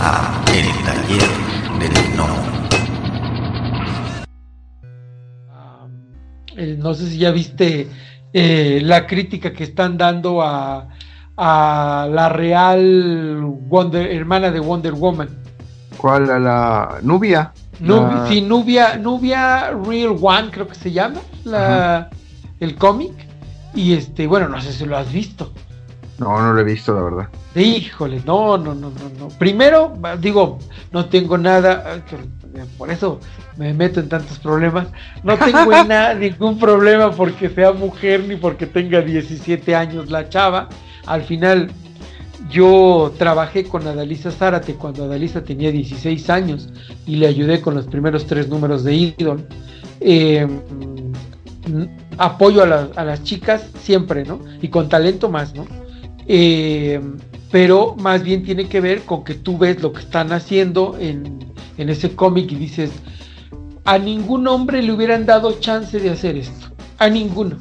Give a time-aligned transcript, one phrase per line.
[0.00, 1.28] a El Taller
[1.78, 2.26] del No.
[6.56, 7.88] Eh, no sé si ya viste
[8.32, 10.88] eh, la crítica que están dando a,
[11.36, 15.28] a la real Wonder, hermana de Wonder Woman.
[15.96, 16.30] ¿Cuál?
[16.30, 17.52] ¿A la Nubia?
[17.78, 22.10] Nubia, Sí, Nubia, Nubia Real One creo que se llama la,
[22.58, 23.12] el cómic.
[23.74, 25.52] Y este, bueno, no sé si lo has visto.
[26.20, 27.28] No, no lo he visto, la verdad.
[27.54, 29.28] Híjole, no, no, no, no, no.
[29.38, 30.58] Primero, digo,
[30.92, 32.04] no tengo nada,
[32.76, 33.20] por eso
[33.56, 34.88] me meto en tantos problemas.
[35.22, 40.68] No tengo nada, ningún problema porque sea mujer ni porque tenga 17 años la chava.
[41.06, 41.70] Al final,
[42.50, 46.68] yo trabajé con Adalisa Zárate cuando Adalisa tenía 16 años
[47.06, 49.48] y le ayudé con los primeros tres números de Idol.
[50.00, 50.46] Eh,
[52.18, 54.38] apoyo a, las chicas siempre, ¿no?
[54.60, 55.79] Y con talento más, ¿no?
[56.32, 57.00] Eh,
[57.50, 61.40] pero más bien tiene que ver con que tú ves lo que están haciendo en,
[61.76, 62.92] en ese cómic y dices,
[63.84, 67.56] a ningún hombre le hubieran dado chance de hacer esto, a ninguno.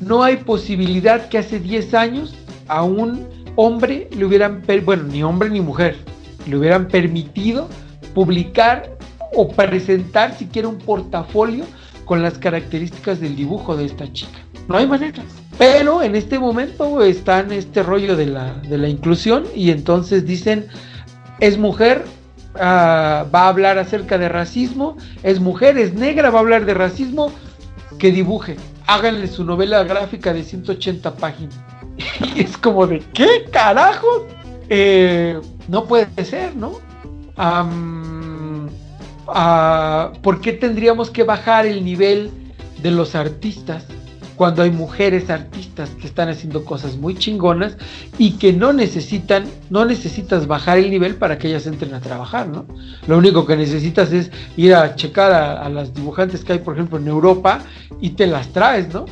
[0.00, 2.34] No hay posibilidad que hace 10 años
[2.68, 5.98] a un hombre le hubieran, bueno, ni hombre ni mujer,
[6.46, 7.68] le hubieran permitido
[8.14, 8.96] publicar
[9.34, 11.66] o presentar siquiera un portafolio
[12.06, 14.38] con las características del dibujo de esta chica.
[14.66, 15.22] No hay manera.
[15.58, 20.24] Pero en este momento está en este rollo de la, de la inclusión y entonces
[20.24, 20.68] dicen,
[21.40, 22.04] es mujer,
[22.54, 26.74] ah, va a hablar acerca de racismo, es mujer, es negra, va a hablar de
[26.74, 27.32] racismo,
[27.98, 28.56] que dibuje.
[28.86, 31.58] Háganle su novela gráfica de 180 páginas.
[32.36, 34.26] Y es como de, ¿qué carajo?
[34.68, 36.78] Eh, no puede ser, ¿no?
[40.22, 42.30] ¿por qué tendríamos que bajar el nivel
[42.82, 43.84] de los artistas
[44.38, 47.76] cuando hay mujeres artistas que están haciendo cosas muy chingonas
[48.18, 52.46] y que no necesitan, no necesitas bajar el nivel para que ellas entren a trabajar,
[52.48, 52.64] ¿no?
[53.08, 56.98] Lo único que necesitas es ir a checar a, las dibujantes que hay, por ejemplo,
[56.98, 57.62] en Europa
[58.00, 59.06] y te las traes, ¿no?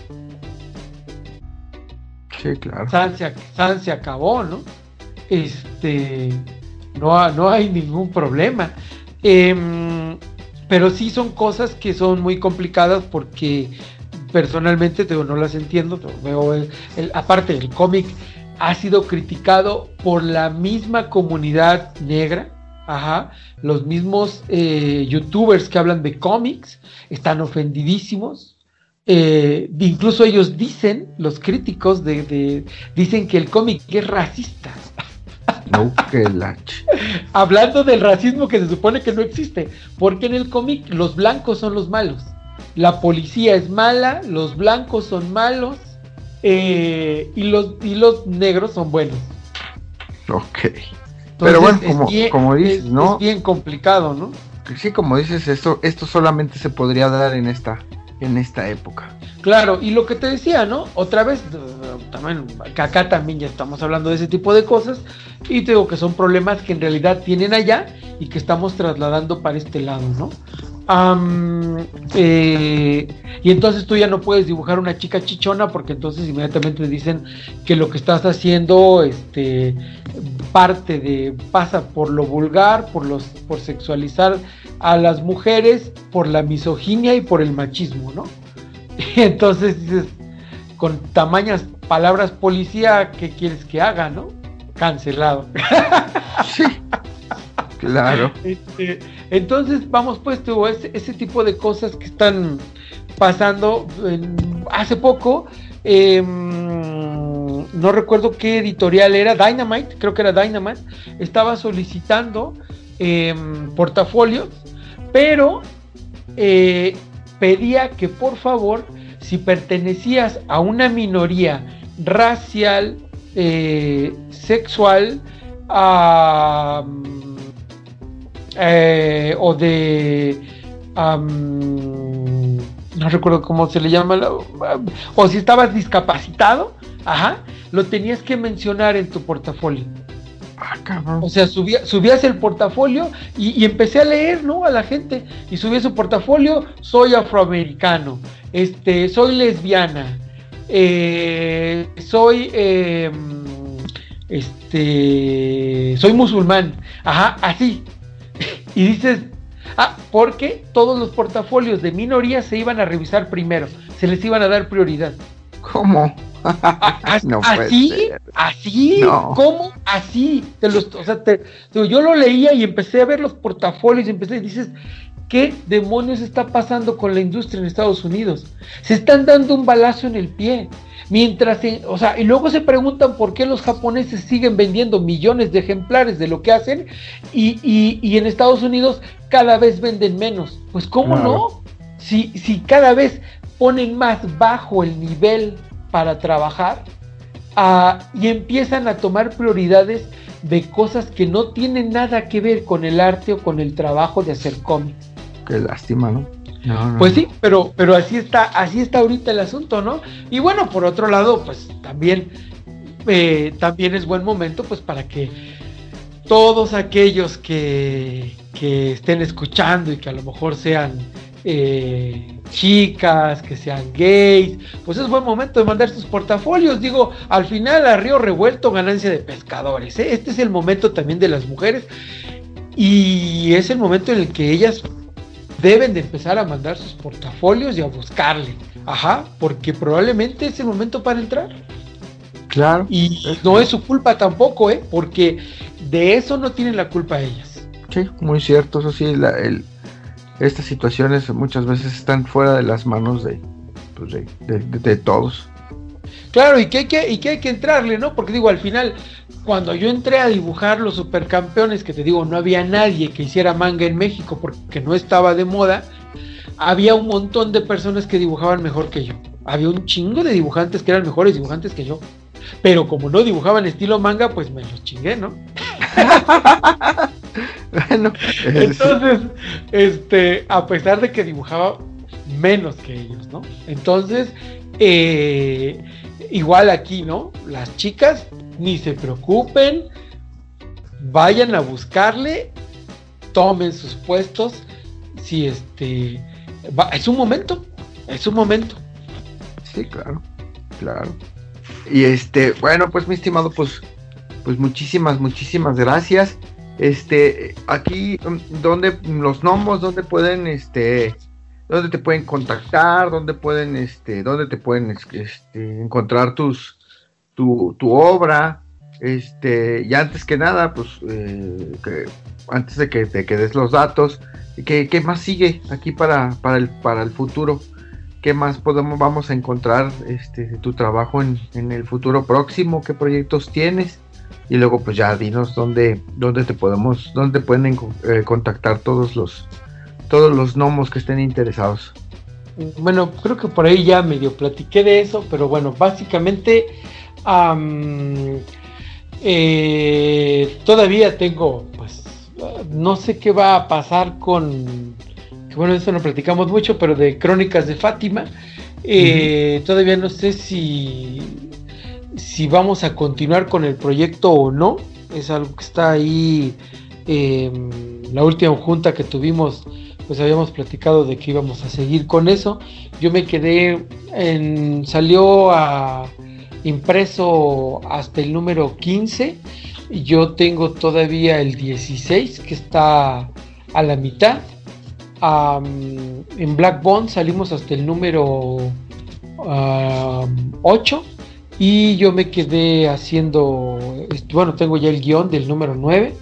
[2.41, 2.89] Sí, claro.
[2.89, 4.61] San se, acabó, ¿no?
[5.29, 6.33] Este,
[7.01, 8.71] no, no hay ningún problema.
[9.25, 10.19] Em,
[10.69, 13.71] pero sí son cosas que son muy complicadas porque
[14.33, 16.01] personalmente no las entiendo.
[16.23, 16.71] Veo el,
[17.15, 18.07] aparte el cómic
[18.59, 22.53] ha sido criticado por la misma comunidad negra.
[22.89, 23.33] Ajá,
[23.63, 26.79] los mismos eh, youtubers que hablan de cómics
[27.11, 28.57] están ofendidísimos.
[29.07, 32.65] Eh, incluso ellos dicen, los críticos de,
[32.95, 34.73] dicen que el cómic es racista.
[35.73, 36.57] No, que la
[37.33, 41.59] Hablando del racismo que se supone que no existe, porque en el cómic los blancos
[41.59, 42.23] son los malos,
[42.75, 45.77] la policía es mala, los blancos son malos
[46.43, 49.19] eh, y, los, y los negros son buenos.
[50.29, 50.73] Ok.
[51.39, 53.15] Pero bueno, como, como dices, ¿no?
[53.15, 54.33] Es bien complicado, ¿no?
[54.77, 57.79] Sí, como dices, esto, esto solamente se podría dar en esta,
[58.21, 59.11] en esta época.
[59.43, 60.87] Claro, y lo que te decía, ¿no?
[60.95, 61.43] Otra vez,
[62.11, 62.47] también,
[62.77, 64.99] acá también ya estamos hablando de ese tipo de cosas,
[65.49, 67.87] y te digo que son problemas que en realidad tienen allá
[68.19, 70.31] y que estamos trasladando para este lado, ¿no?
[72.15, 73.09] Eh,
[73.43, 77.25] y entonces tú ya no puedes dibujar una chica chichona porque entonces inmediatamente te dicen
[77.65, 79.75] que lo que estás haciendo este
[80.53, 84.39] parte de pasa por lo vulgar, por los por sexualizar
[84.79, 88.25] a las mujeres, por la misoginia y por el machismo, ¿no?
[89.17, 90.07] Y entonces dices
[90.77, 94.29] con tamañas palabras policía, ¿qué quieres que haga, no?
[94.75, 95.47] Cancelado.
[96.45, 96.65] Sí.
[97.79, 98.31] Claro.
[98.45, 98.99] Este,
[99.31, 102.59] entonces, vamos pues, tuvo ese, tipo de cosas que están
[103.19, 103.87] pasando.
[104.71, 105.47] hace poco,
[105.85, 106.27] em,
[107.73, 110.81] no recuerdo qué editorial era, Dynamite, creo que era Dynamite,
[111.19, 112.55] estaba solicitando
[112.99, 114.49] em, portafolios,
[115.13, 115.63] pero
[116.37, 116.97] eh,
[117.39, 118.85] pedía que por favor,
[119.21, 122.97] si pertenecías a una minoría racial,
[123.35, 125.21] eh, sexual,
[125.69, 126.85] a
[128.59, 130.41] eh, o de
[130.97, 134.19] no recuerdo cómo se le llama
[135.15, 136.75] o si estabas discapacitado
[137.05, 137.39] ajá
[137.73, 139.85] lo tenías que mencionar en tu portafolio.
[140.59, 145.59] Ah, o sea subías el portafolio y, empecé a leer no a la gente y
[145.59, 148.19] subía su portafolio soy afroamericano
[148.55, 150.19] este soy lesbiana
[150.71, 153.45] eh, soy em,
[154.31, 156.73] este soy musulmán
[157.05, 157.85] ajá así
[158.77, 159.21] y dices,
[159.77, 163.67] ah, porque todos los portafolios de minorías se iban a revisar primero,
[163.99, 165.13] se les iban a dar prioridad.
[165.61, 166.15] ¿Cómo?
[167.25, 168.21] No así, ser.
[168.35, 169.33] así, No.
[169.35, 169.73] ¿cómo?
[169.85, 170.45] Así.
[170.61, 171.43] Te los, o sea, te-
[171.73, 174.69] yo lo leía y empecé a ver los portafolios y empecé y dices,
[175.29, 178.47] ¿qué demonios está pasando con la industria en Estados Unidos?
[178.83, 180.69] Se están dando un balazo en el pie.
[181.09, 185.53] Mientras, en- o sea, y luego se preguntan por qué los japoneses siguen vendiendo millones
[185.53, 186.87] de ejemplares de lo que hacen
[187.33, 190.59] y, y- y en Estados Unidos cada vez venden menos.
[190.73, 191.63] Pues, ¿cómo no?
[191.99, 193.21] Si, si cada vez
[193.59, 195.55] ponen más bajo el nivel
[195.91, 196.83] para trabajar
[197.55, 200.07] ah, y empiezan a tomar prioridades
[200.43, 204.23] de cosas que no tienen nada que ver con el arte o con el trabajo
[204.23, 205.07] de hacer cómics.
[205.47, 206.27] Qué lástima, ¿no?
[206.65, 210.01] No, no, Pues sí, pero, pero así está, así está ahorita el asunto, ¿no?
[210.31, 212.29] Y bueno, por otro lado, pues también,
[213.07, 215.31] eh, también es buen momento, pues para que
[216.27, 220.99] todos aquellos que, que estén escuchando y que a lo mejor sean
[221.45, 226.81] eh, chicas, que sean gays, pues es buen momento de mandar sus portafolios.
[226.81, 229.99] Digo, al final a río revuelto, ganancia de pescadores.
[230.01, 230.13] ¿eh?
[230.13, 231.85] Este es el momento también de las mujeres
[232.75, 234.83] y es el momento en el que ellas
[235.67, 238.55] deben de empezar a mandar sus portafolios y a buscarle.
[238.87, 241.49] Ajá, porque probablemente es el momento para entrar.
[242.49, 242.87] Claro.
[242.89, 244.83] Y no es su culpa tampoco, ¿eh?
[244.91, 245.39] Porque
[245.91, 247.67] de eso no tienen la culpa ellas.
[247.91, 248.81] Sí, muy cierto.
[248.81, 249.65] Eso sí, la- el-
[250.41, 253.41] estas situaciones muchas veces están fuera de las manos de,
[253.95, 255.49] pues, de, de- de- de todos.
[256.31, 258.15] Claro, y que, hay que, y que hay que entrarle, ¿no?
[258.15, 258.95] Porque digo, al final,
[259.45, 263.55] cuando yo entré a dibujar los supercampeones, que te digo, no había nadie que hiciera
[263.55, 265.85] manga en México porque no estaba de moda,
[266.59, 269.15] había un montón de personas que dibujaban mejor que yo.
[269.45, 272.01] Había un chingo de dibujantes que eran mejores dibujantes que yo.
[272.63, 275.35] Pero como no dibujaban estilo manga, pues me los chingué, ¿no?
[277.73, 278.13] Bueno,
[278.47, 279.21] Entonces,
[279.73, 281.79] este, a pesar de que dibujaba
[282.39, 283.43] menos que ellos, ¿no?
[283.67, 284.33] Entonces,
[284.79, 285.83] eh,
[286.31, 287.33] igual aquí, ¿no?
[287.47, 288.27] Las chicas
[288.59, 289.85] ni se preocupen,
[291.13, 292.53] vayan a buscarle,
[293.33, 294.63] tomen sus puestos,
[295.23, 296.23] si este,
[296.79, 297.65] va- es un momento,
[298.09, 298.77] es un momento.
[299.65, 300.23] Sí, claro,
[300.81, 301.15] claro.
[301.91, 303.83] Y este, bueno, pues mi estimado, pues,
[304.45, 306.37] pues muchísimas, muchísimas gracias.
[306.79, 311.15] Este, aquí, mm, donde los gnomos, donde pueden, este,
[311.69, 316.79] donde te pueden contactar, donde pueden, este, donde te pueden, es- este, encontrar tus,
[317.35, 318.63] tu, tu obra,
[319.01, 321.75] este, y antes que nada, pues, eh,
[322.49, 324.21] antes de que te quedes los datos,
[324.65, 327.61] ¿qué, qué más sigue aquí para, para el, para el futuro?
[328.23, 332.81] ¿Qué más podemos, vamos a encontrar este, tu trabajo en, en el futuro próximo?
[332.83, 334.01] ¿Qué proyectos tienes?
[334.49, 339.47] Y luego pues ya dinos dónde, dónde te podemos, dónde pueden eh, contactar todos los,
[340.09, 341.93] todos los gnomos que estén interesados.
[342.79, 346.67] Bueno, creo que por ahí ya medio platiqué de eso, pero bueno, básicamente
[347.25, 348.39] am,
[349.23, 352.03] eh, todavía tengo, pues,
[352.71, 354.95] no sé qué va a pasar con,
[355.49, 358.25] que bueno, eso no platicamos mucho, pero de Crónicas de Fátima,
[358.85, 361.19] eh, todavía no sé si,
[362.17, 364.77] si vamos a continuar con el proyecto o no,
[365.15, 366.55] es algo que está ahí,
[367.07, 367.71] em,
[368.13, 369.65] la última junta que tuvimos
[370.07, 372.59] pues habíamos platicado de que íbamos a seguir con eso.
[373.01, 374.87] Yo me quedé en.
[374.87, 375.51] salió
[376.65, 379.37] impreso hasta el número 15.
[379.91, 383.31] y Yo tengo todavía el 16 que está
[383.75, 384.41] a la mitad.
[385.23, 388.59] En Black Bond salimos hasta el número
[389.47, 391.03] am, 8
[391.59, 393.79] y yo me quedé haciendo,
[394.33, 396.15] bueno, tengo ya el guion del número 9.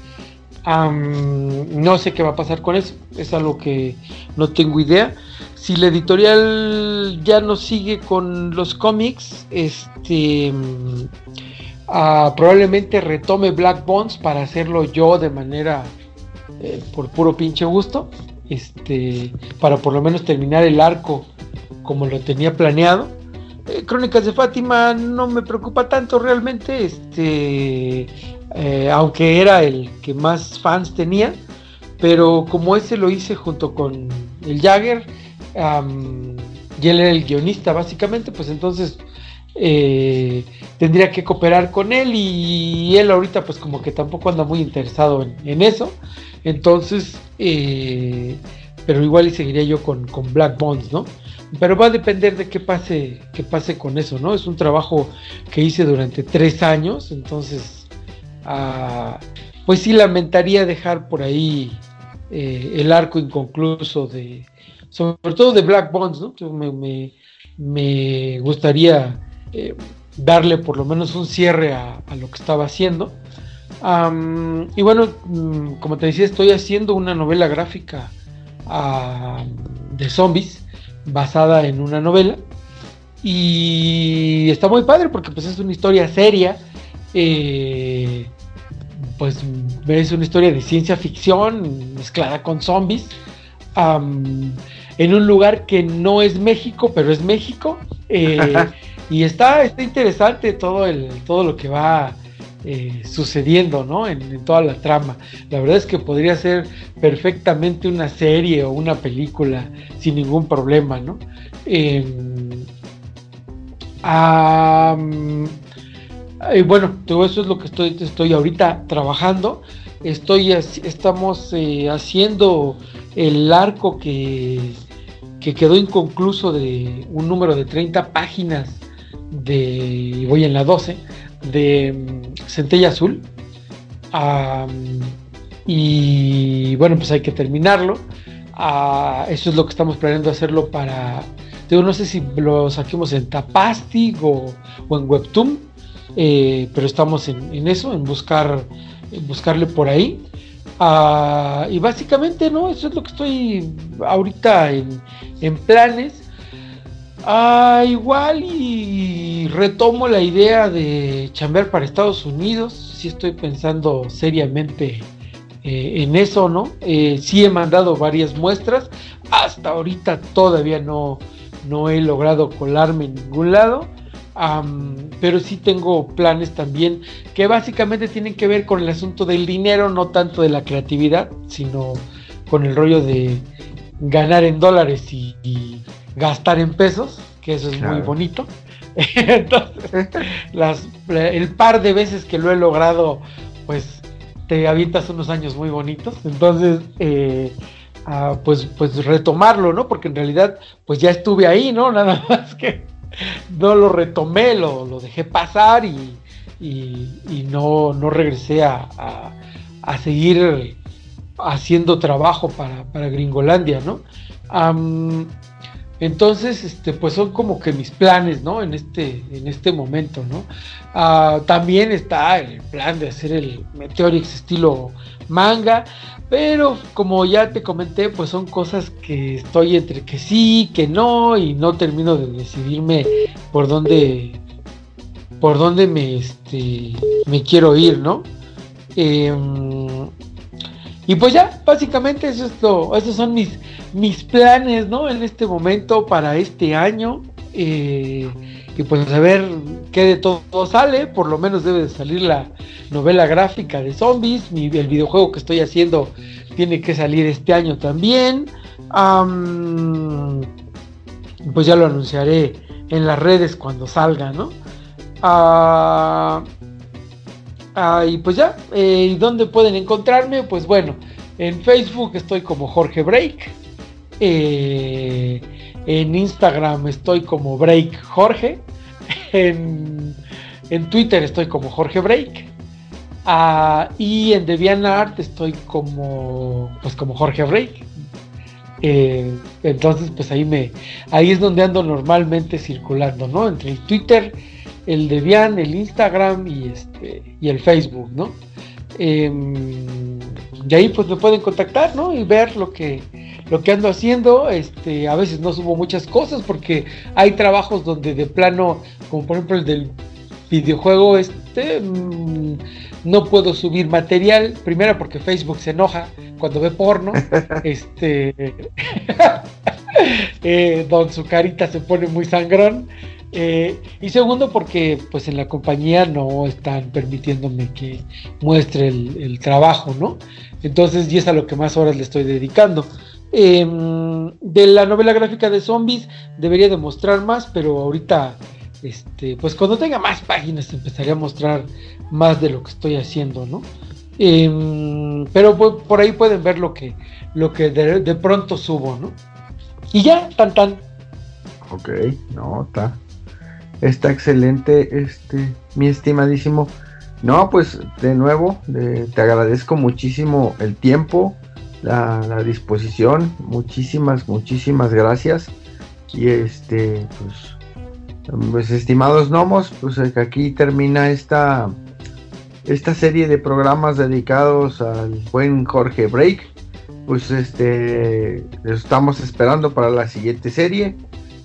[0.66, 3.97] No sé qué va a pasar con eso, es algo que
[4.37, 5.14] no tengo idea.
[5.54, 11.09] Si la editorial ya no sigue con los cómics, este mm,
[11.88, 15.85] ah, probablemente retome Black Bonds para hacerlo yo de manera
[16.61, 18.09] eh, por puro pinche gusto,
[18.49, 21.26] este, para por lo menos terminar el arco
[21.83, 23.09] como lo tenía planeado.
[23.66, 28.06] Eh, Crónicas de Fátima no me preocupa tanto realmente, este,
[28.54, 31.34] eh, aunque era el que más fans tenía,
[32.00, 34.08] pero como ese lo hice junto con
[34.46, 35.04] el Jagger,
[35.54, 38.99] y él era el guionista básicamente, pues entonces
[39.54, 40.44] eh,
[40.78, 45.23] tendría que cooperar con él y él ahorita pues como que tampoco anda muy interesado
[45.23, 45.92] en, en eso,
[46.44, 48.37] entonces, eh,
[48.87, 51.04] pero igual y seguiría yo con, con Black Bonds, ¿no?
[51.58, 54.34] Pero va a depender de qué pase, qué pase con eso, ¿no?
[54.34, 55.08] Es un trabajo
[55.50, 57.84] que hice durante tres años, entonces,
[59.67, 61.73] pues sí lamentaría dejar por ahí
[62.31, 64.47] eh, el arco inconcluso de,
[64.89, 66.35] sobre todo de Black Bonds, ¿no?
[66.53, 67.13] Me, me-
[67.57, 69.21] me gustaría
[69.53, 69.75] eh,
[70.17, 73.13] darle por lo menos un cierre a, lo que estaba haciendo.
[74.77, 78.11] y bueno, mm, como te decía, estoy haciendo una novela gráfica
[79.93, 80.65] de zombies
[81.07, 82.37] basada en una novela.
[83.23, 86.59] Y está muy padre porque pues es una historia seria.
[87.15, 88.27] Eh,
[89.18, 89.38] pues
[89.87, 93.09] es una historia de ciencia ficción mezclada con zombies.
[93.76, 97.78] en un lugar que no es México, pero es México.
[98.11, 98.38] Eh,
[99.11, 102.14] y está, está interesante todo, el, todo lo que va
[102.64, 104.06] eh, sucediendo, ¿no?
[104.06, 105.16] En, toda la trama.
[105.50, 106.66] La verdad es que podría ser
[107.00, 109.68] perfectamente una serie o una película
[109.99, 111.18] sin ningún problema, ¿no?
[116.67, 119.63] Bueno, todo eso es lo que estoy, estoy ahorita trabajando.
[120.03, 122.77] Estoy, estamos eh, haciendo
[123.17, 124.75] el arco que,
[125.41, 128.81] que quedó inconcluso de un número de 30 páginas
[129.31, 130.97] de, voy en la 12,
[131.51, 133.23] de mm, Centella Azul.
[135.67, 137.99] y bueno, pues hay que terminarlo.
[138.55, 141.23] Ah, eso es lo que estamos planeando hacerlo para.
[141.69, 144.53] Digo, no sé si lo saquemos en Tapastic o,
[144.91, 145.59] en Webtoon,
[146.16, 148.64] eh, pero estamos en, eso, en buscar,
[149.26, 150.21] buscarle por ahí.
[150.78, 152.68] Ah, y básicamente, ¿no?
[152.68, 156.23] Eso es lo que estoy ahorita en, planes.
[157.26, 162.73] Ah, igual y retomo la idea de chambear para Estados Unidos.
[162.73, 165.00] Si estoy pensando seriamente
[165.62, 166.71] eh, en eso, ¿no?
[166.83, 168.90] Eh, sí he mandado varias muestras.
[169.30, 171.18] Hasta ahorita todavía no,
[171.68, 173.87] no he logrado colarme en ningún lado.
[175.21, 177.03] Pero sí tengo planes también
[177.35, 181.31] que básicamente tienen que ver con el asunto del dinero, no tanto de la creatividad,
[181.47, 181.93] sino
[182.50, 183.38] con el rollo de
[184.00, 185.81] ganar en dólares y
[186.17, 188.47] gastar en pesos, que eso es muy bonito.
[188.97, 190.09] Entonces,
[190.53, 193.21] las, el par de veces que lo he logrado,
[193.67, 194.00] pues
[194.49, 196.14] te avientas unos años muy bonitos.
[196.25, 197.53] Entonces, eh,
[198.07, 199.88] ah, pues, pues retomarlo, ¿no?
[199.88, 201.91] Porque en realidad, pues ya estuve ahí, ¿no?
[201.93, 202.85] Nada más que
[203.59, 206.16] no lo retomé, lo, lo dejé pasar y,
[206.61, 208.88] y, no, no regresé a,
[209.83, 210.76] a, seguir
[211.38, 214.00] haciendo trabajo para, para Gringolandia, ¿no?
[216.04, 218.62] Entonces, este, pues son como que mis planes, ¿no?
[218.62, 220.44] En este, en este momento, ¿no?
[220.92, 224.90] Ah, también está el plan de hacer el Meteorix estilo
[225.28, 225.84] manga,
[226.28, 231.38] pero como ya te comenté, pues son cosas que estoy entre que sí, que no,
[231.38, 233.06] y no termino de decidirme
[233.50, 234.38] por dónde,
[235.40, 236.92] por dónde me, este,
[237.25, 238.25] me quiero ir, ¿no?
[238.94, 239.84] Em,
[241.06, 243.58] y pues ya, básicamente eso es lo, esos son mis,
[243.92, 245.08] mis planes, ¿no?
[245.08, 247.23] En este momento para este año.
[247.52, 248.28] Eh,
[248.76, 249.49] y pues a ver
[249.92, 251.06] qué de todo, sale.
[251.06, 252.46] Por lo menos debe de salir la
[252.90, 254.50] novela gráfica de zombies.
[254.52, 256.08] el videojuego que estoy haciendo
[256.56, 258.46] tiene que salir este año también.
[261.52, 262.54] pues ya lo anunciaré
[262.88, 264.50] en las redes cuando salga, ¿no?
[265.23, 266.42] Ah,
[267.75, 270.45] Ah, y pues ya, eh, ¿dónde pueden encontrarme?
[270.45, 270.95] Pues bueno,
[271.38, 273.50] en Facebook estoy como Jorge Break.
[274.21, 275.40] Eh,
[275.87, 278.59] en Instagram estoy como Break Jorge.
[280.71, 282.47] En, Twitter estoy como Jorge Break.
[283.26, 287.71] Ah, y en DeviantArt estoy como pues como Jorge Break.
[288.81, 290.71] Eh, entonces pues ahí me
[291.11, 293.49] ahí es donde ando normalmente circulando, ¿no?
[293.49, 294.33] Entre el Twitter
[294.87, 298.33] el Debian, el Instagram y este y el Facebook, ¿no?
[298.99, 300.21] Em,
[300.69, 302.14] y ahí pues me pueden contactar, ¿no?
[302.14, 303.03] Y ver lo que
[303.50, 304.49] lo que ando haciendo.
[304.49, 309.37] Este, a veces no subo muchas cosas porque hay trabajos donde de plano, como por
[309.37, 309.91] ejemplo el del
[310.50, 312.59] videojuego, este, mm,
[313.05, 314.55] no puedo subir material.
[314.64, 317.12] Primero porque Facebook se enoja cuando ve porno.
[317.64, 318.35] este,
[320.43, 322.88] eh, don su carita se pone muy sangrón.
[323.37, 328.00] Eh, y segundo, porque pues en la compañía no están permitiéndome que
[328.41, 330.19] muestre el, trabajo, ¿no?
[330.62, 332.87] Entonces, y es a lo que más horas le estoy dedicando.
[333.33, 338.37] Em, de la novela gráfica de zombies debería de mostrar más, pero ahorita,
[338.85, 341.64] este, pues cuando tenga más páginas empezaré a mostrar
[342.12, 343.62] más de lo que estoy haciendo, ¿no?
[344.17, 346.95] Em, pero por, ahí pueden ver lo que,
[347.35, 349.11] lo que de, de pronto subo, ¿no?
[349.93, 350.76] Y ya, tan tan.
[351.73, 351.88] Ok,
[352.33, 352.95] no, está,
[353.85, 356.69] Está excelente, este, mi estimadísimo.
[357.23, 361.37] No, pues de nuevo, te agradezco muchísimo el tiempo,
[361.83, 365.49] la, disposición, muchísimas, muchísimas gracias.
[366.14, 371.69] Y este, pues, Pues estimados gnomos, pues aquí termina esta,
[372.64, 376.43] esta serie de programas dedicados al buen Jorge Break.
[377.07, 380.97] Pues este estamos esperando para la siguiente serie.